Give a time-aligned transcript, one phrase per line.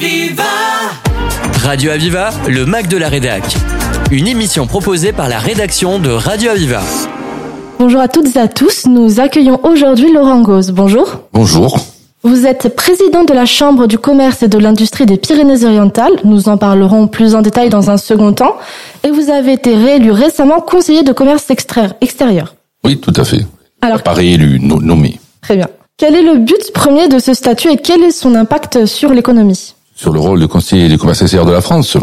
[0.00, 0.44] Aviva
[1.64, 3.42] Radio Aviva, le Mac de la Rédac.
[4.12, 6.82] Une émission proposée par la rédaction de Radio Aviva.
[7.80, 10.70] Bonjour à toutes et à tous, nous accueillons aujourd'hui Laurent Gauze.
[10.70, 11.22] Bonjour.
[11.32, 11.78] Bonjour.
[12.22, 16.20] Vous êtes président de la Chambre du commerce et de l'industrie des Pyrénées-Orientales.
[16.22, 18.56] Nous en parlerons plus en détail dans un second temps.
[19.02, 21.50] Et vous avez été réélu récemment conseiller de commerce
[22.00, 22.54] extérieur.
[22.84, 23.44] Oui, tout à fait.
[23.82, 25.18] Alors, Pas réélu, no- nommé.
[25.40, 25.66] très bien.
[25.96, 29.74] Quel est le but premier de ce statut et quel est son impact sur l'économie?
[30.00, 31.96] Sur le rôle de conseiller du commerce extérieur de la France,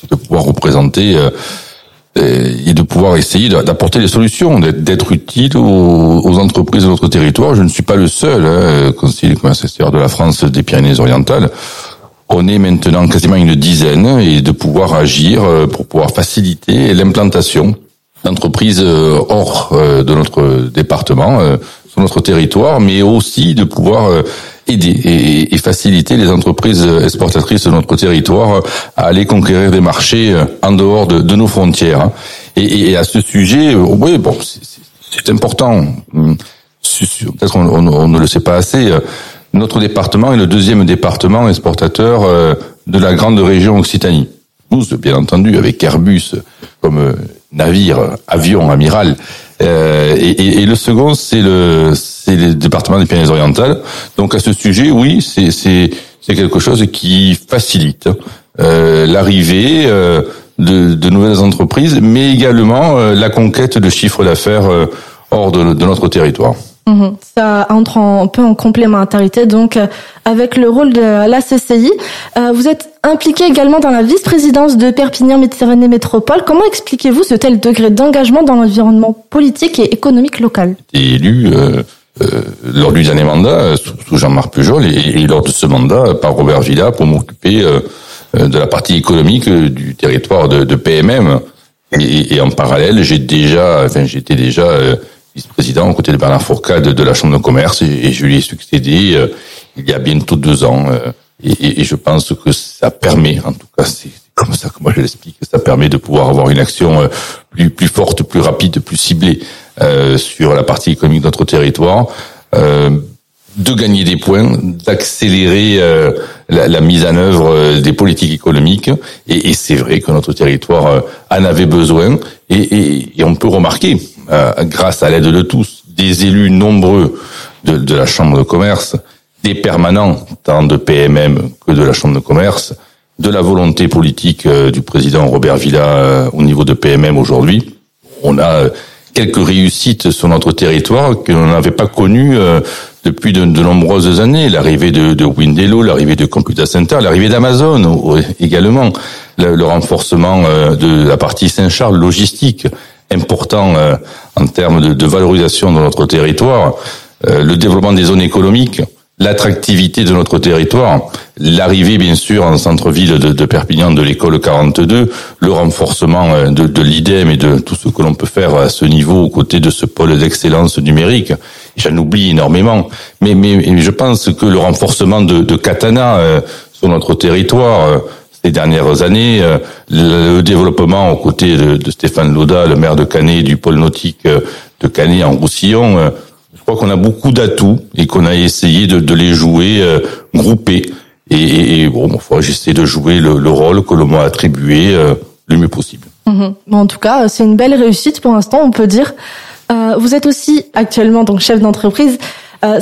[0.00, 1.28] c'est de pouvoir représenter euh,
[2.16, 7.06] euh, et de pouvoir essayer d'a- d'apporter des solutions, d'être- utile aux, entreprises de notre
[7.08, 7.54] territoire.
[7.54, 10.62] Je ne suis pas le seul hein, conseiller du commerce extérieur de la France des
[10.62, 11.50] Pyrénées-Orientales.
[12.30, 17.74] On est maintenant quasiment une dizaine et de pouvoir agir euh, pour pouvoir faciliter l'implantation
[18.24, 21.40] d'entreprises hors de notre département,
[21.86, 24.08] sur notre territoire, mais aussi de pouvoir
[24.66, 28.62] aider et, et faciliter les entreprises exportatrices de notre territoire
[28.96, 32.00] à aller conquérir des marchés euh, en dehors de, de nos frontières.
[32.00, 32.12] hein.
[32.56, 35.84] Et, et à ce sujet, euh, oui, bon, c'est- important.
[36.14, 36.36] Hum,
[37.38, 38.90] Peut-être on, on- on ne le sait pas assez.
[38.90, 39.00] euh,
[39.52, 42.22] Notre département est le deuxième département exportateur
[42.86, 44.28] de la grande région Occitanie.
[44.70, 46.32] Nous, bien entendu, avec Airbus
[46.80, 47.14] comme
[47.52, 49.16] navire, avion, amiral.
[49.62, 53.80] Euh, et, le second, c'est le, c'est le département des Pyrénées-Orientales.
[54.16, 55.90] Donc à ce sujet, oui, c'est,
[56.26, 58.08] quelque chose qui facilite
[58.60, 60.22] euh, l'arrivée euh,
[60.58, 64.68] de, nouvelles entreprises, mais également la conquête de chiffres d'affaires
[65.30, 66.54] hors de notre territoire.
[66.86, 67.16] Mhm.
[67.34, 69.86] Ça entre en- un peu en complémentarité donc euh,
[70.26, 71.90] avec le rôle de la CCI.
[72.36, 76.42] Euh, vous êtes impliqué également dans la vice-présidence de Perpignan Méditerranée Métropole.
[76.46, 80.76] Comment expliquez-vous ce tel degré d'engagement dans l'environnement politique et économique local?
[80.92, 81.82] Été élu euh,
[82.22, 82.26] euh,
[82.74, 84.90] lors du dernier mandat sous, sous Jean-Marc Pujol et,
[85.22, 87.62] et lors de ce mandat par Robert Villa pour m'occuper
[88.34, 91.40] de la partie économique du territoire de, de PMM.
[91.98, 94.96] Et, et en parallèle, j'ai déjà, enfin j'étais déjà euh,
[95.34, 98.36] vice-président aux côtés de Bernard Fourcade de la Chambre de commerce et, et je lui
[98.36, 99.28] ai succédé euh,
[99.76, 100.86] il y a bientôt deux ans.
[100.90, 101.10] euh,
[101.42, 104.92] et, et- je pense que ça permet, en tout cas c'est comme ça que moi
[104.94, 107.08] je l'explique, ça permet de pouvoir avoir une action euh,
[107.50, 109.40] plus, plus forte, plus rapide, plus ciblée
[109.82, 112.06] euh, sur la partie économique de notre territoire,
[112.54, 112.90] euh,
[113.56, 115.78] de gagner des points, d'accélérer
[116.48, 118.90] la, la mise en œuvre des politiques économiques.
[119.28, 122.18] Et, et c'est vrai que notre territoire en avait besoin.
[122.50, 123.96] Et, et- et on peut remarquer,
[124.28, 127.18] grâce à l'aide de tous, des élus nombreux
[127.64, 128.96] de, la Chambre de commerce,
[129.42, 132.74] des permanents, tant de PMM que de la Chambre de commerce,
[133.18, 137.76] de la volonté politique euh, du président Robert Villa euh, au niveau de PMM aujourd'hui.
[138.22, 138.70] On a euh,
[139.14, 142.60] quelques réussites sur notre territoire que l'on n'avait pas connues euh,
[143.04, 144.48] depuis de, nombreuses années.
[144.48, 148.92] L'arrivée de, de Windello, l'arrivée de Computer Center, l'arrivée d'Amazon également,
[149.38, 152.66] le, le renforcement euh, de la partie Saint-Charles logistique,
[153.14, 153.96] important euh,
[154.36, 156.74] en termes de, de valorisation de notre territoire,
[157.26, 158.82] euh, le développement des zones économiques,
[159.18, 161.02] l'attractivité de notre territoire,
[161.38, 166.66] l'arrivée bien sûr en centre-ville de, de Perpignan de l'école 42, le renforcement euh, de,
[166.66, 169.60] de l'IDEM et de tout ce que l'on peut faire à ce niveau aux côtés
[169.60, 171.32] de ce pôle d'excellence numérique.
[171.76, 172.88] J'en oublie énormément,
[173.20, 176.40] mais, mais, je pense que le renforcement de, de Katana euh,
[176.72, 177.98] sur notre territoire euh,
[178.44, 179.56] ces dernières années, euh,
[179.90, 184.18] le, développement aux côtés de, de Stéphane Loda, le maire de Canet, du pôle nautique
[184.26, 184.40] euh,
[184.80, 186.10] de Canet en Roussillon, euh,
[186.54, 190.00] je crois qu'on a beaucoup d'atouts et qu'on a essayé de, de les jouer euh,
[190.34, 190.92] groupés.
[191.30, 194.94] Et, et, et bon, moi, j'essaie de jouer le, le rôle que l'on m'a attribué
[194.94, 195.14] euh,
[195.46, 196.06] le mieux possible.
[196.26, 199.14] Bon, en tout cas, c'est une belle réussite pour l'instant, on peut dire.
[199.72, 202.18] Euh, vous êtes aussi actuellement donc chef d'entreprise.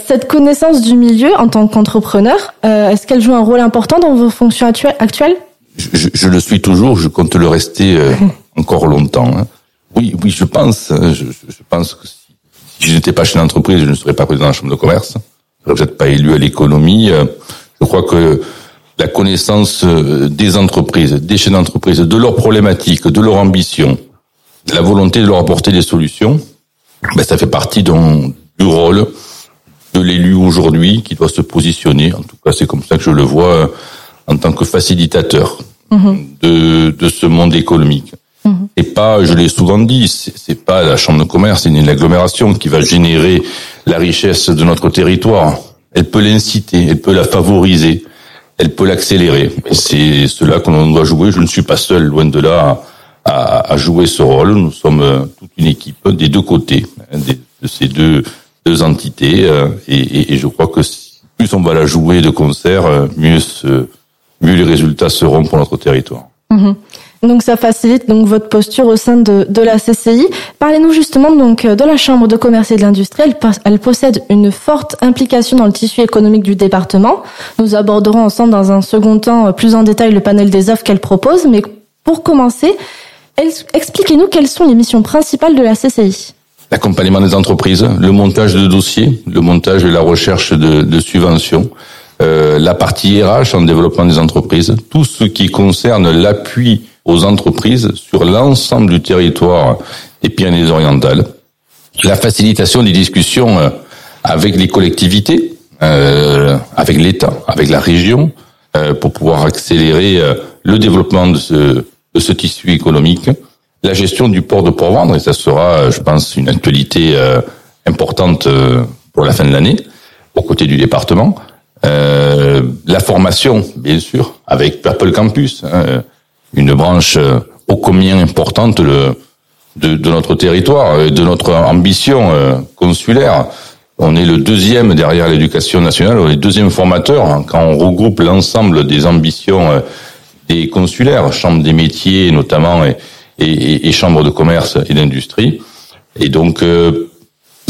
[0.06, 4.30] Cette connaissance du milieu en tant qu'entrepreneur, est-ce qu'elle joue un rôle important dans vos
[4.30, 5.34] fonctions actu- actuelles?
[5.76, 8.14] Je, je- le suis toujours, je compte le rester euh,
[8.56, 9.30] encore longtemps.
[9.36, 9.46] hein.
[9.94, 10.90] Oui, oui, je pense.
[10.90, 12.14] hein, Je, je- pense que si,
[12.80, 14.76] si je n'étais pas chef d'entreprise, je ne serais pas président de la chambre de
[14.76, 15.14] commerce.
[15.60, 17.10] Je serais peut-être pas élu à l'économie.
[17.10, 17.24] euh,
[17.80, 18.42] Je crois que
[18.98, 23.98] la connaissance euh, des entreprises, des chefs d'entreprise, de leurs problématiques, de leurs ambitions,
[24.72, 26.40] la volonté de leur apporter des solutions,
[27.16, 29.06] ben, ça fait partie d'un- du rôle
[29.94, 32.12] de l'élu aujourd'hui qui doit se positionner.
[32.14, 33.66] En tout cas, c'est comme ça que je le vois euh,
[34.32, 35.58] en tant que facilitateur
[36.43, 38.12] de, de ce monde économique.
[38.76, 42.55] Et pas, je l'ai souvent dit, c'est c'est pas la chambre de commerce ni l'agglomération
[42.55, 43.40] qui va générer
[43.87, 45.52] la richesse de notre territoire.
[45.93, 48.02] Elle peut l'inciter, elle peut la favoriser,
[48.58, 49.52] elle peut l'accélérer.
[49.70, 51.31] Et c'est cela que l'on doit jouer.
[51.31, 52.81] Je ne suis pas seul, loin de là,
[53.25, 54.55] à, à jouer ce rôle.
[54.55, 57.19] Nous sommes euh, toute une équipe des deux côtés hein,
[57.62, 58.25] de ces deux,
[58.67, 59.44] deux entités.
[59.44, 60.81] euh, Et, et- et je crois que
[61.37, 63.87] plus on va la jouer de concert, euh, mieux, ce,
[64.42, 66.24] mieux les résultats seront pour notre territoire.
[66.50, 66.74] Mhm.
[67.22, 70.26] Donc ça facilite donc votre posture au sein de, de la CCI.
[70.58, 73.22] Parlez-nous justement donc de la Chambre de commerce et de l'industrie.
[73.24, 77.22] Elle, elle, possède une forte implication dans le tissu économique du département.
[77.60, 80.98] Nous aborderons ensemble dans un second temps plus en détail le panel des offres qu'elle
[80.98, 81.46] propose.
[81.46, 81.62] Mais
[82.02, 82.74] pour commencer,
[83.72, 86.34] expliquez-nous quelles sont les missions principales de la CCI.
[86.72, 91.70] L'accompagnement des entreprises, le montage de dossiers, le montage et la recherche de, de subventions,
[92.22, 97.92] euh, la partie RH en développement des entreprises, tout ce qui concerne l'appui aux entreprises
[97.94, 99.78] sur l'ensemble du territoire
[100.22, 101.26] des Pyrénées-Orientales,
[102.04, 103.70] la facilitation des discussions euh,
[104.24, 105.52] avec les collectivités,
[105.82, 108.30] euh, avec l'État, avec la région,
[108.76, 111.54] euh, pour pouvoir accélérer euh, le développement de ce,
[112.14, 113.28] de ce tissu économique,
[113.82, 117.16] la gestion du port de Port-Vendre, et ça sera, je pense, une actualité
[117.84, 118.46] importante
[119.12, 119.75] pour la fin de l'année,
[120.36, 121.34] aux côtés du département,
[121.84, 126.02] euh, la formation, bien sûr, avec Purple Campus, hein,
[126.55, 129.17] une branche euh, ô combien importante de,
[130.08, 133.46] notre territoire, de notre ambition euh, consulaire.
[133.99, 137.79] On est le deuxième derrière l'éducation nationale, on est le deuxième formateur hein, quand on
[137.79, 139.82] regroupe l'ensemble des ambitions
[140.49, 142.96] des consulaires, chambres des métiers notamment et,
[143.38, 145.61] et, chambres de commerce et d'industrie.
[146.19, 146.64] Et donc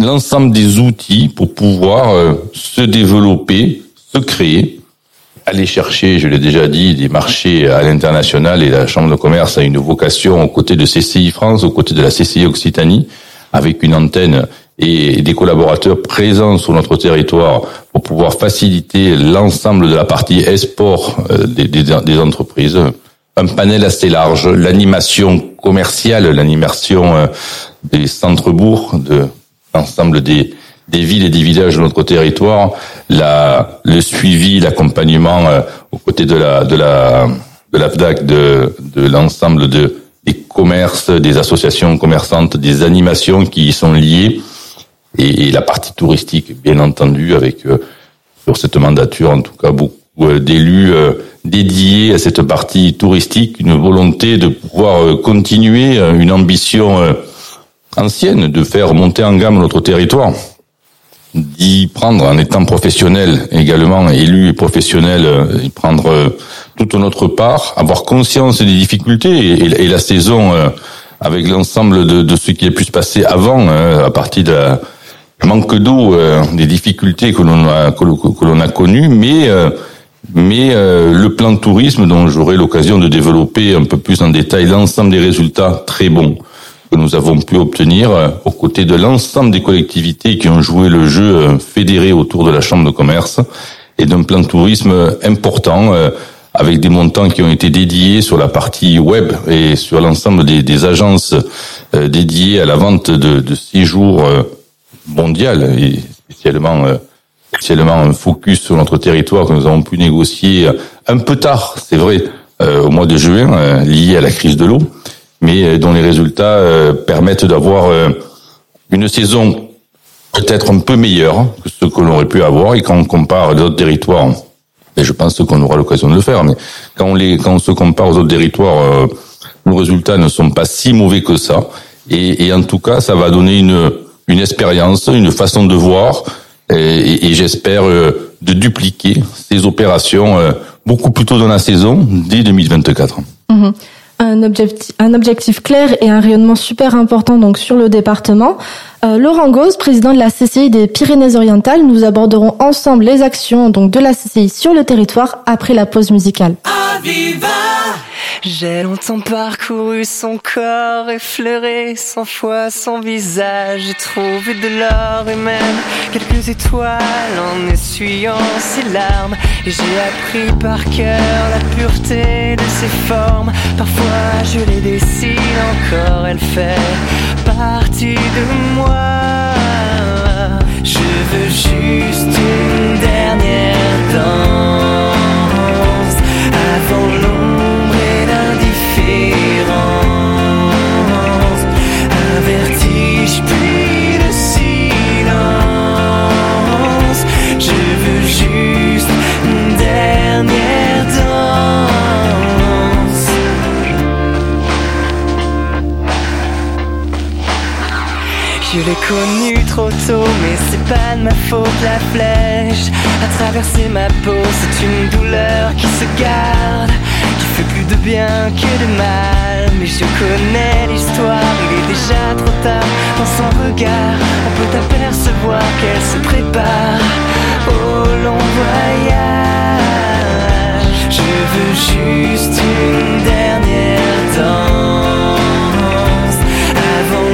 [0.00, 3.82] l'ensemble des outils pour pouvoir se développer
[4.12, 4.80] se créer,
[5.46, 9.58] aller chercher, je l'ai déjà dit, des marchés à l'international et la Chambre de commerce
[9.58, 13.08] a une vocation aux côtés de CCI France, aux côtés de la CCI Occitanie,
[13.52, 14.46] avec une antenne
[14.78, 17.62] et des collaborateurs présents sur notre territoire
[17.92, 22.78] pour pouvoir faciliter l'ensemble de la partie export euh, des, des, des entreprises.
[23.36, 27.26] Un panel assez large, l'animation commerciale, l'animation euh,
[27.84, 29.26] des centres-bourgs, de
[29.74, 30.54] l'ensemble des,
[30.88, 32.72] des villes et des villages de notre territoire,
[33.08, 37.28] la, le suivi, l'accompagnement euh, aux côtés de la de la
[37.72, 43.68] de la FDAC de, de l'ensemble de des commerces, des associations commerçantes, des animations qui
[43.68, 44.40] y sont liées
[45.18, 47.78] et, la partie touristique, bien entendu, avec euh,
[48.44, 50.92] sur cette mandature en tout cas beaucoup euh, d'élus
[51.44, 57.16] dédiés à cette partie touristique, une volonté de pouvoir continuer une ambition
[57.96, 60.32] ancienne de faire monter en gamme notre territoire
[61.34, 66.28] d'y prendre en étant professionnel également, élu et professionnel, euh, y prendre euh,
[66.76, 69.52] toute notre part, avoir conscience des difficultés
[69.82, 70.68] et, la saison euh,
[71.20, 76.16] avec l'ensemble de, ce qui a pu se passer avant, à partir de manque d'eau,
[76.52, 78.04] des difficultés que l'on a que,
[78.44, 79.48] l'on a connues, mais
[80.34, 85.12] mais le plan tourisme dont j'aurai l'occasion de développer un peu plus en détail l'ensemble
[85.12, 86.38] des résultats très bons
[86.92, 90.90] que nous avons pu obtenir euh, aux côtés de l'ensemble des collectivités qui ont joué
[90.90, 93.40] le jeu euh, fédéré autour de la Chambre de commerce
[93.98, 96.10] et d'un plan de tourisme important euh,
[96.52, 100.62] avec des montants qui ont été dédiés sur la partie web et sur l'ensemble des,
[100.62, 101.34] des, agences
[101.94, 104.22] dédiées à la vente de, de séjours
[105.08, 105.98] mondial et
[106.28, 106.84] spécialement
[107.54, 110.68] spécialement un focus sur notre territoire que nous avons pu négocier
[111.08, 112.22] un peu tard, c'est vrai,
[112.60, 114.80] au mois de juin, lié à la crise de l'eau
[115.42, 118.08] mais euh, dont les résultats euh, permettent d'avoir euh,
[118.90, 119.68] une saison
[120.32, 122.74] peut-être un peu meilleure que ce que l'on aurait pu avoir.
[122.74, 124.30] Et quand on compare les autres territoires,
[124.96, 126.54] et je pense qu'on aura l'occasion de le faire, mais
[126.96, 129.08] quand on, les, quand on se compare aux autres territoires,
[129.66, 131.68] nos résultats ne sont pas si mauvais que ça.
[132.08, 133.92] Et, et en tout cas, ça va donner une,
[134.28, 136.22] une expérience, une façon de voir,
[136.70, 140.36] et, et j'espère de dupliquer ces opérations
[140.84, 143.18] beaucoup plus tôt dans la saison, dès 2024
[144.22, 148.56] un objectif, clair et un rayonnement super important donc sur le département.
[149.04, 153.90] Euh, Laurent Gauze, président de la CCI des Pyrénées-Orientales, nous aborderons ensemble les actions donc
[153.90, 156.54] de la CCI sur le territoire après la pause musicale.
[158.40, 163.82] J'ai longtemps parcouru son corps, effleuré cent fois son visage.
[163.82, 165.76] J'ai trouvé de l'or et même
[166.12, 166.98] quelques étoiles
[167.38, 169.36] en essuyant ses larmes.
[169.64, 171.20] J'ai appris par cœur
[171.50, 173.52] la pureté de ses formes.
[173.76, 175.38] Parfois je les dessine
[175.72, 176.80] encore, elle fait
[177.44, 179.52] partie de moi.
[180.82, 185.02] Je veux juste une dernière danse
[186.74, 187.61] avant et
[189.06, 190.01] différent.
[208.72, 211.82] Je l'ai connu trop tôt, mais c'est pas de ma faute.
[211.84, 212.90] La flèche
[213.22, 216.92] a traversé ma peau, c'est une douleur qui se garde
[218.80, 221.54] de mal, mais je connais l'histoire.
[221.64, 222.88] Il est déjà trop tard.
[223.18, 227.00] Dans son regard, on peut apercevoir qu'elle se prépare
[227.68, 227.70] au
[228.24, 229.82] long voyage.
[231.10, 236.38] Je veux juste une dernière danse
[236.98, 237.28] avant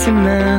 [0.00, 0.49] de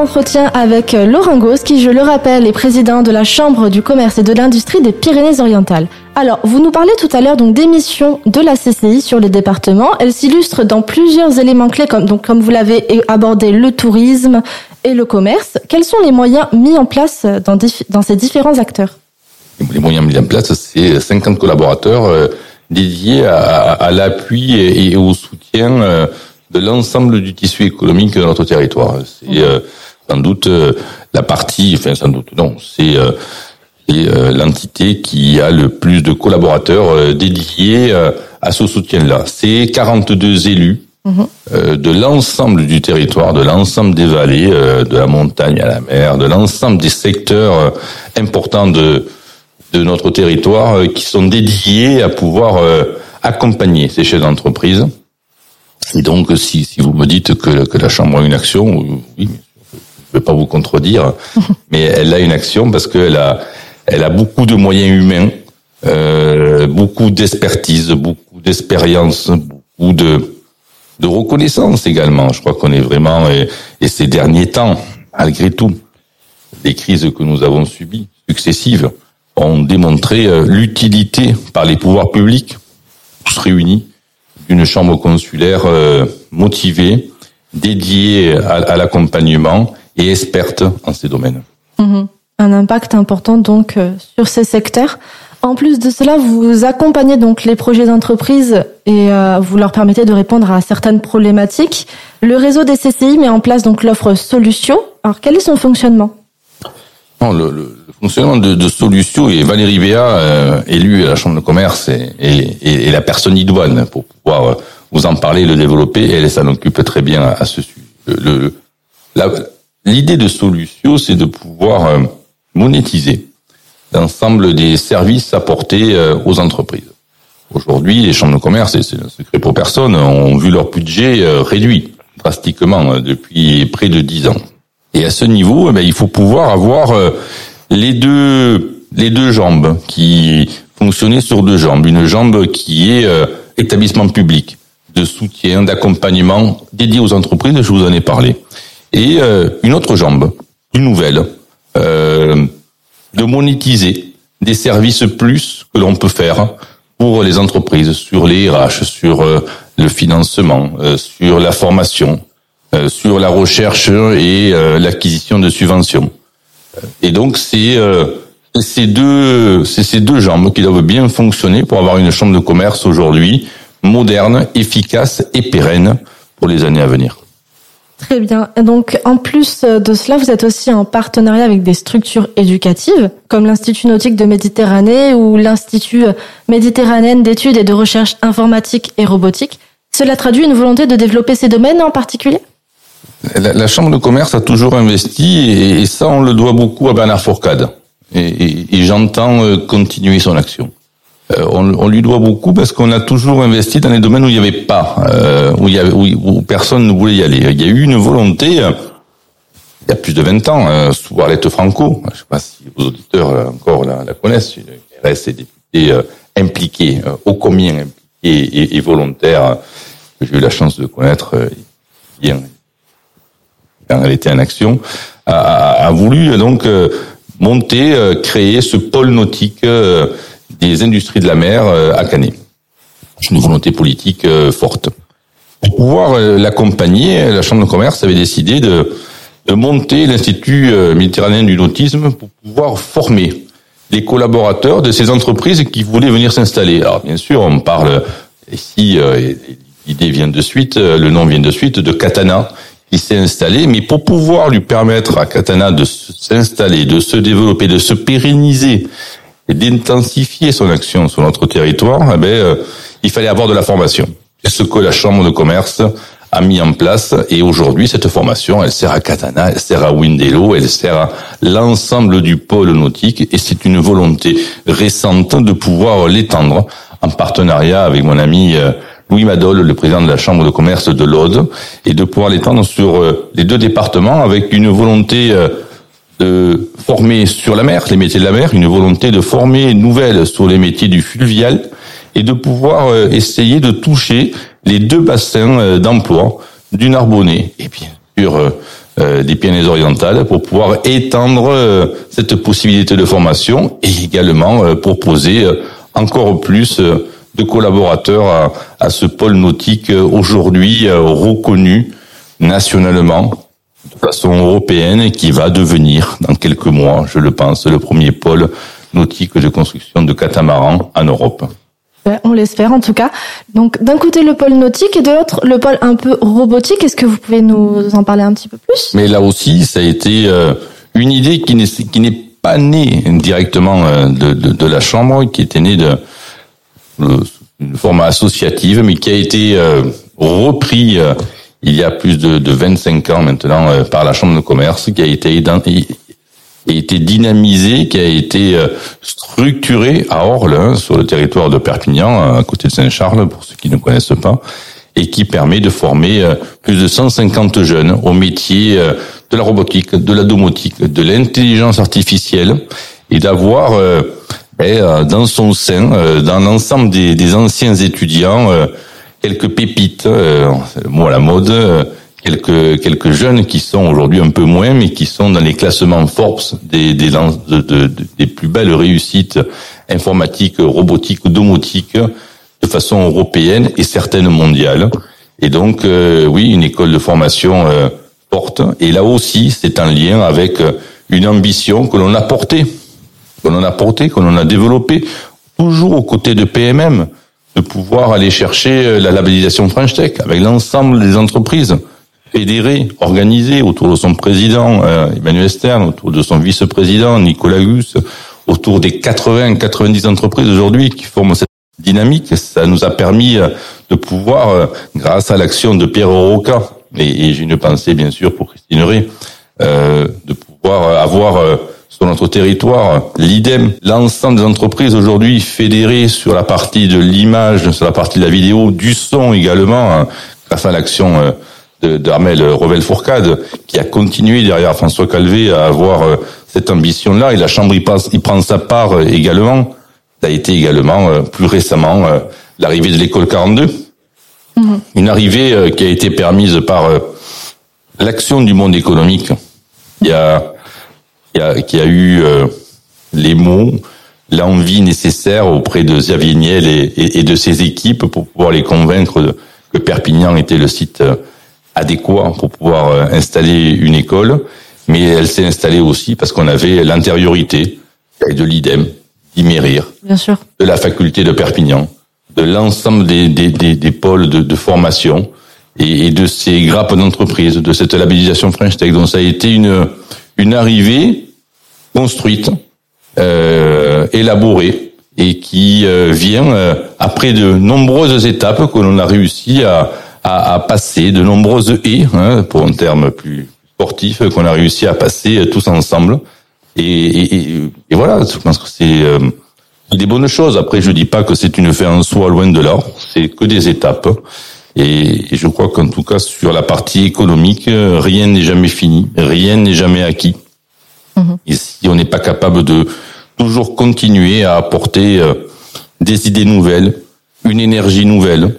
[0.00, 3.68] notre entretien avec euh, Laurent Gauss, qui, je le rappelle, est président de la Chambre
[3.68, 5.86] du commerce et de l'industrie des Pyrénées-Orientales.
[6.14, 9.28] Alors, vous nous parlez tout à l'heure donc des missions de la CCI sur les
[9.28, 9.90] départements.
[10.00, 14.42] Elle s'illustre dans plusieurs éléments clés, comme, donc, comme vous l'avez abordé, le tourisme
[14.84, 15.58] et le commerce.
[15.68, 18.98] Quels sont les moyens mis en place dans, ces différents acteurs?
[19.72, 22.28] Les moyens mis en place, c'est 50 collaborateurs euh,
[22.70, 26.06] dédiés à, à- à l'appui et, et au soutien euh,
[26.50, 28.94] de l'ensemble du tissu économique de notre territoire.
[29.04, 29.60] C'est euh,
[30.10, 30.72] sans doute euh,
[31.14, 33.12] la partie, enfin sans doute non, c'est euh,
[33.90, 38.10] euh, l'entité qui a le plus de collaborateurs euh, dédiés euh,
[38.42, 39.24] à ce soutien-là.
[39.26, 40.82] C'est 42 élus
[41.52, 45.80] euh, de l'ensemble du territoire, de l'ensemble des vallées, euh, de la montagne à la
[45.80, 47.70] mer, de l'ensemble des secteurs euh,
[48.16, 49.06] importants de
[49.72, 54.86] de notre territoire euh, qui sont dédiés à pouvoir euh, accompagner ces chefs d'entreprise.
[55.94, 58.64] Et donc, si, si vous me dites que, que la Chambre a une action,
[59.18, 59.28] oui,
[60.14, 61.14] ne vais pas vous contredire,
[61.70, 63.40] mais elle a une action parce qu'elle a,
[63.86, 65.30] elle a beaucoup de moyens humains,
[65.86, 70.34] euh, beaucoup d'expertise, beaucoup d'expérience, beaucoup de,
[70.98, 72.32] de reconnaissance également.
[72.32, 73.48] Je crois qu'on est vraiment, et,
[73.80, 74.80] et ces derniers temps,
[75.16, 75.72] malgré tout,
[76.64, 78.90] les crises que nous avons subies, successives,
[79.36, 82.56] ont démontré euh, l'utilité par les pouvoirs publics,
[83.24, 83.86] tous réunis,
[84.48, 87.10] d'une chambre consulaire euh, motivée,
[87.54, 91.42] dédiée à, à l'accompagnement et experte en ces domaines.
[91.78, 94.98] Un impact important donc euh, sur ces secteurs.
[95.42, 100.04] En plus de cela, vous accompagnez donc les projets d'entreprise et euh, vous leur permettez
[100.04, 101.86] de répondre à certaines problématiques.
[102.20, 104.78] Le réseau des CCI met en place donc l'offre Solution.
[105.02, 106.14] Alors quel est son fonctionnement?
[107.22, 111.16] Non, le, le- le fonctionnement de, de Solution et Valérie Béat, euh, élue à la
[111.16, 114.54] Chambre de commerce, et, et- et- et la personne idoine pour pouvoir euh,
[114.92, 117.80] vous en parler, le développer, et elle s'en occupe très bien à, à ce sujet.
[118.06, 118.54] Le- le-
[119.16, 119.30] la-
[119.84, 121.98] L'idée de Solution, c'est de pouvoir euh,
[122.54, 123.26] monétiser
[123.92, 126.90] l'ensemble des services apportés euh, aux entreprises.
[127.54, 131.22] Aujourd'hui, les chambres de commerce, et c'est un secret pour personne, ont vu leur budget
[131.22, 134.36] euh, réduit drastiquement depuis près de dix ans.
[134.92, 136.92] Et à ce niveau, eh ben, il faut pouvoir avoir
[137.70, 141.86] les deux jambes qui fonctionnaient sur deux jambes.
[141.86, 143.08] Une jambe qui est
[143.56, 144.58] établissement public
[144.94, 147.54] de soutien, d'accompagnement dédié aux entreprises.
[147.62, 148.36] Je vous en ai parlé.
[148.92, 149.18] Et
[149.62, 150.32] une autre jambe,
[150.74, 151.24] une nouvelle,
[151.74, 156.54] de monétiser des services plus que l'on peut faire
[156.98, 159.24] pour les entreprises sur les RH, sur
[159.78, 162.20] le financement, sur la formation,
[162.88, 166.10] sur la recherche et l'acquisition de subventions.
[167.02, 167.78] Et donc c'est
[168.60, 172.44] ces deux, c'est ces deux jambes qui doivent bien fonctionner pour avoir une chambre de
[172.44, 173.48] commerce aujourd'hui
[173.82, 175.96] moderne, efficace et pérenne
[176.36, 177.16] pour les années à venir.
[178.00, 178.48] Très bien.
[178.62, 183.46] donc, en plus de cela, vous êtes aussi en partenariat avec des structures éducatives, comme
[183.46, 186.04] l'Institut nautique de Méditerranée ou l'Institut
[186.48, 189.58] méditerranéen d'études et de recherche informatique et robotique.
[189.92, 192.40] Cela traduit une volonté de développer ces domaines en particulier?
[193.34, 197.20] La, Chambre de commerce a toujours investi, et, ça, on le doit beaucoup à Bernard
[197.20, 197.68] Fourcade
[198.14, 200.72] et, et, j'entends euh, continuer son action.
[201.32, 204.32] Euh, on, lui doit beaucoup parce qu'on a toujours investi dans les domaines où il
[204.32, 205.92] n'y avait pas, euh, où, il y avait,
[206.46, 207.38] personne ne voulait y aller.
[207.50, 211.48] Il y a eu une volonté, il y a plus de 20 ans, sous Arlette
[211.48, 214.64] Franco, je ne sais pas si vos auditeurs encore la, la connaissent, une
[215.04, 216.00] RS et députée
[216.36, 217.86] impliquée, ô combien
[218.22, 219.56] et, et, volontaire,
[220.18, 221.36] que j'ai eu la chance de connaître
[222.20, 222.42] bien
[223.88, 224.78] quand elle était en action,
[225.26, 226.64] a, a voulu donc
[227.40, 230.08] monter, euh, créer ce pôle nautique euh,
[230.60, 232.34] des industries de la mer euh, à Canet.
[233.30, 234.88] Une volonté politique forte.
[235.60, 238.96] Pour pouvoir l'accompagner, la Chambre de commerce avait décidé de,
[239.46, 243.44] de monter l'Institut méditerranéen du nautisme pour pouvoir former
[243.90, 246.80] les collaborateurs de ces entreprises qui voulaient venir s'installer.
[246.80, 248.04] Alors bien sûr, on parle
[248.50, 248.98] ici,
[249.86, 252.48] l'idée vient de suite, le nom vient de suite, de Katana,
[252.92, 257.68] il s'est installé, mais pour pouvoir lui permettre à Katana de s'installer, de se développer,
[257.68, 258.88] de se pérenniser
[259.50, 262.54] et d'intensifier son action sur notre territoire, eh ben, euh,
[263.02, 264.06] il fallait avoir de la formation.
[264.42, 265.82] C'est ce que la Chambre de commerce
[266.32, 269.92] a mis en place et aujourd'hui cette formation elle sert à Katana, elle sert à
[269.92, 271.08] Windelo, elle sert à
[271.42, 276.68] l'ensemble du pôle nautique et c'est une volonté récente de pouvoir l'étendre
[277.02, 278.70] en partenariat avec mon ami euh,
[279.10, 281.48] Louis Madol, le président de la Chambre de commerce de l'Aude,
[281.84, 285.32] et de pouvoir l'étendre sur euh, les deux départements avec une volonté
[286.20, 290.26] de former sur la mer, les métiers de la mer, une volonté de former nouvelle
[290.26, 291.62] sur les métiers du fluvial
[292.14, 294.32] et de pouvoir euh, essayer de toucher
[294.64, 296.38] les deux bassins d'emploi
[296.72, 298.52] du Narbonnais et bien sûr
[298.98, 305.46] des Pyrénées-Orientales pour pouvoir étendre cette possibilité de formation et également proposer
[305.94, 306.78] encore plus
[307.34, 311.92] de collaborateurs à, ce pôle nautique euh, aujourd'hui euh, reconnu
[312.38, 313.30] nationalement
[314.00, 318.50] façon européenne et qui va devenir dans quelques mois, je le pense, le premier pôle
[318.92, 321.44] nautique de construction de catamarans en Europe.
[322.04, 323.10] Ben, on l'espère en tout cas.
[323.54, 326.82] Donc d'un côté le pôle nautique et de l'autre le pôle un peu robotique.
[326.82, 328.92] Est-ce que vous pouvez nous en parler un petit peu plus?
[328.94, 330.54] Mais là aussi, ça a été euh,
[330.94, 335.76] une idée qui n'est pas née directement de, de, de, la Chambre, qui était née
[335.76, 335.98] de,
[337.60, 339.82] une forme associative, mais qui a été euh,
[340.16, 341.14] repris euh,
[341.62, 344.90] il y a plus de, de 25 ans maintenant euh, par la Chambre de commerce,
[344.94, 345.42] qui a été
[346.68, 348.54] a été dynamisé, qui a été
[349.00, 353.70] structuré à Orle, sur le territoire de Perpignan, à côté de Saint-Charles, pour ceux qui
[353.70, 354.40] ne connaissent pas,
[354.94, 356.22] et qui permet de former
[356.62, 362.60] plus de 150 jeunes au métier de la robotique, de la domotique, de l'intelligence artificielle,
[363.10, 363.72] et d'avoir
[364.60, 368.66] euh, dans son sein, euh, dans l'ensemble des, anciens étudiants, euh,
[369.20, 371.52] quelques pépites, c'est le mot à la mode,
[372.22, 376.06] quelques quelques jeunes qui sont aujourd'hui un peu moins, mais qui sont dans les classements
[376.06, 379.38] Forbes des des, de, des plus belles réussites
[379.88, 381.98] informatiques, robotiques, domotiques,
[382.62, 384.90] de façon européenne et certaines mondiales.
[385.42, 387.64] Et donc, oui, une école de formation
[388.28, 388.62] porte.
[388.80, 390.58] Et là aussi, c'est en lien avec
[391.08, 392.66] une ambition que l'on a portée
[393.42, 395.04] qu'on en a porté, qu'on en a développé,
[395.56, 397.08] toujours aux côtés de PMM,
[397.56, 401.76] de pouvoir aller chercher euh, la labellisation French Tech avec l'ensemble des entreprises
[402.32, 407.96] fédérées, organisées autour de son président euh, Emmanuel Stern, autour de son vice-président Nicolas Gus,
[408.46, 412.36] autour des 80-90 entreprises aujourd'hui qui forment cette dynamique.
[412.36, 413.48] Ça nous a permis euh,
[413.88, 416.62] de pouvoir, grâce à l'action de Pierre Roca,
[416.96, 419.08] et, j'ai une pensée bien sûr pour Christine Ray,
[419.60, 421.58] de pouvoir avoir
[422.00, 423.02] sur notre territoire.
[423.18, 428.24] L'idem, l'ensemble des entreprises aujourd'hui fédérées sur la partie de l'image, sur la partie de
[428.24, 430.08] la vidéo, du son également, hein,
[430.48, 431.34] grâce à l'action
[431.84, 436.16] euh, d'Armel Revel-Fourcade, qui a continué derrière François Calvé à avoir euh,
[436.48, 437.34] cette ambition-là.
[437.34, 439.74] Et la Chambre y, passe, il prend sa part euh, également.
[440.22, 442.04] Ça a été également, plus récemment,
[442.58, 443.66] l'arrivée de l'école 42.
[443.66, 444.62] Mm-hmm.
[444.96, 446.90] Une arrivée qui a été permise par
[447.98, 449.32] l'action du monde économique
[450.02, 450.52] qui a,
[451.34, 452.46] qui a, qui a eu euh,
[453.12, 453.72] les mots,
[454.30, 459.34] l'envie nécessaire auprès de Xavier Niel et, et, de ses équipes pour pouvoir les convaincre
[459.72, 461.16] que Perpignan était le site euh,
[461.74, 464.44] adéquat pour pouvoir euh, installer une école.
[464.88, 467.78] Mais elle s'est installée aussi parce qu'on avait l'intériorité
[468.28, 468.86] de l'IDEM,
[469.36, 469.92] d'Imérir,
[470.58, 471.88] de la faculté de Perpignan,
[472.36, 475.30] de l'ensemble des, des, des, des, pôles de, de formation
[475.78, 478.92] et, et, de ces grappes d'entreprise, de cette labellisation French Tech.
[478.92, 479.86] Donc ça a été une,
[480.36, 481.26] une arrivée
[481.94, 482.50] construite,
[483.18, 489.64] euh, élaborée et qui euh, vient euh, après de nombreuses étapes que l'on a réussi
[489.64, 489.90] à,
[490.22, 494.94] à, passer, de nombreuses haies, hein, pour un terme plus sportif, qu'on a réussi à
[494.94, 496.20] passer tous ensemble.
[496.76, 499.02] Et, voilà, je pense que c'est
[499.96, 500.56] des bonnes choses.
[500.56, 502.78] Après, je dis pas que c'est une fin en soi, loin de là.
[503.12, 504.08] C'est que des étapes.
[504.76, 509.56] Et, je crois qu'en tout cas, sur la partie économique, rien n'est jamais fini, rien
[509.56, 510.36] n'est jamais acquis.
[511.16, 511.38] Mhm.
[511.46, 512.86] Et si on n'est pas capable de
[513.36, 515.34] toujours continuer à apporter euh,
[516.00, 516.94] des idées nouvelles,
[517.44, 518.56] une énergie nouvelle,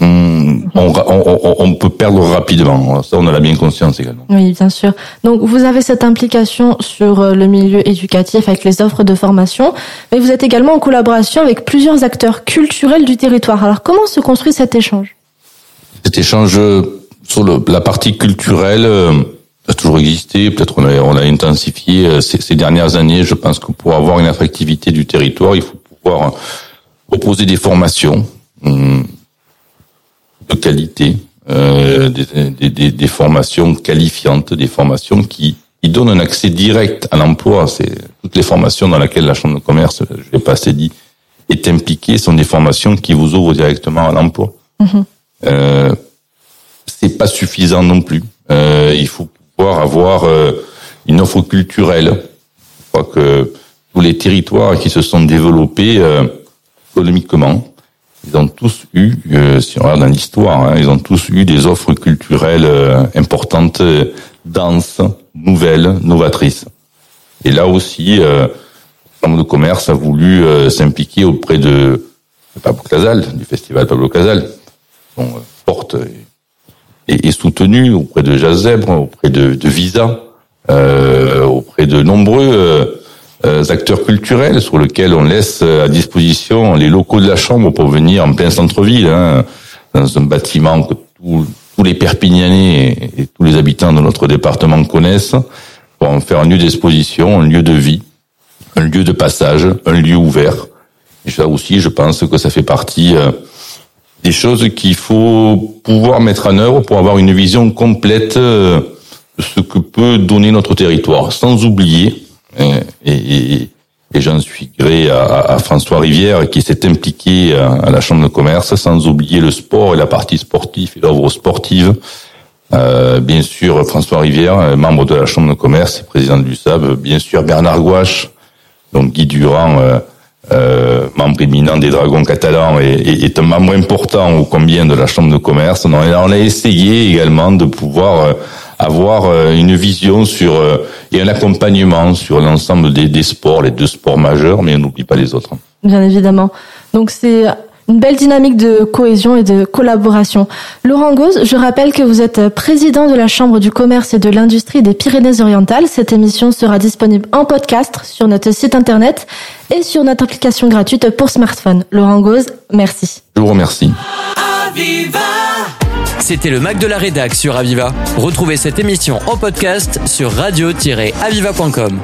[0.00, 3.02] on, on, on, peut perdre rapidement.
[3.02, 4.24] Ça, on en a bien conscience également.
[4.30, 4.92] Oui, bien sûr.
[5.22, 9.74] Donc, vous avez cette implication sur euh, le milieu éducatif avec les offres de formation,
[10.10, 13.62] mais vous êtes également en collaboration avec plusieurs acteurs culturels du territoire.
[13.62, 15.14] Alors, comment se construit cet échange?
[16.04, 16.60] Cet échange
[17.24, 19.22] sur le, la partie culturelle euh,
[19.68, 20.50] a toujours existé.
[20.50, 23.24] Peut-être on a, on a intensifié euh, ces, ces, dernières années.
[23.24, 26.32] Je pense que pour avoir une attractivité du territoire, il faut pouvoir
[27.06, 28.26] proposer des formations.
[28.64, 29.06] Hum,
[30.48, 31.16] de qualité,
[31.50, 37.66] euh, des, des, des, formations qualifiantes, des formations qui, donnent un accès direct à l'emploi.
[37.66, 40.92] C'est toutes les formations dans lesquelles la chambre de commerce, je l'ai pas assez dit,
[41.48, 44.52] est impliquée, sont des formations qui vous ouvrent directement à l'emploi.
[44.78, 45.02] Mm
[45.44, 45.94] euh,
[46.86, 48.22] c'est pas suffisant non plus.
[48.50, 50.52] Euh, il faut pouvoir avoir euh,
[51.06, 52.22] une offre culturelle.
[52.78, 53.52] Je crois que
[53.94, 56.26] tous les territoires qui se sont développés euh,
[56.92, 57.72] économiquement
[58.26, 61.44] ils ont tous eu, euh, si on regarde dans l'histoire, hein, ils ont tous eu
[61.44, 63.82] des offres culturelles euh, importantes,
[64.44, 65.00] denses,
[65.34, 66.66] nouvelles, novatrices.
[67.44, 68.46] Et là aussi, euh,
[69.26, 72.06] le de commerce a voulu euh, s'impliquer auprès de,
[72.62, 74.48] Pablo Casal, du festival Pablo Casal,
[75.16, 75.28] dont
[75.64, 75.96] porte
[77.08, 80.20] et, et, soutenu auprès de Zèbre, auprès de, de Visa,
[80.68, 83.02] auprès de nombreux
[83.44, 87.70] euh, acteurs culturels sur lesquels on laisse euh, à disposition les locaux de la chambre
[87.70, 89.44] pour venir en plein centre-ville, hein,
[89.92, 95.34] dans un bâtiment que tous les Perpignanais et, tous les habitants de notre département connaissent,
[95.98, 98.02] pour en faire un lieu d'exposition, un lieu de vie,
[98.76, 100.54] un lieu de passage, un lieu ouvert.
[101.26, 103.32] Et ça aussi, je pense que ça fait partie euh,
[104.22, 108.84] des choses qu'il faut pouvoir mettre en œuvre pour avoir une vision complète de
[109.38, 112.22] ce que peut donner notre territoire, sans oublier
[112.58, 113.68] et,
[114.14, 118.74] et, j'en suis gré à, François Rivière qui s'est impliqué à, la Chambre de commerce,
[118.74, 121.94] sans oublier le sport et la partie sportive et l'œuvre sportive.
[122.74, 126.96] Euh, bien sûr, François Rivière, membre de la Chambre de commerce et président du SAB.
[126.96, 128.30] Bien sûr, Bernard Gouache,
[128.92, 129.98] donc Guy Durand, euh,
[130.50, 134.94] euh, membre éminent des Dragons catalans et, et, est un membre important au combien de
[134.94, 135.84] la Chambre de commerce.
[135.84, 138.32] On a, on a essayé également de pouvoir euh,
[138.78, 140.78] avoir euh, une vision sur euh,
[141.12, 145.04] et un accompagnement sur l'ensemble des, des, sports, les deux sports majeurs, mais on n'oublie
[145.04, 145.50] pas les autres.
[145.84, 146.50] Bien évidemment.
[146.92, 147.44] Donc c'est
[147.88, 150.46] une belle dynamique de cohésion et de collaboration.
[150.84, 154.30] Laurent Gauze, je rappelle que vous êtes président de la Chambre du commerce et de
[154.30, 155.86] l'industrie des Pyrénées-Orientales.
[155.88, 159.26] Cette émission sera disponible en podcast sur notre site internet
[159.74, 161.84] et sur notre application gratuite pour smartphone.
[161.90, 163.22] Laurent Gauze, merci.
[163.36, 163.90] Je vous remercie.
[166.18, 167.92] C'était le Mac de la Rédac sur Aviva.
[168.16, 171.98] Retrouvez cette émission en podcast sur radio-aviva.com.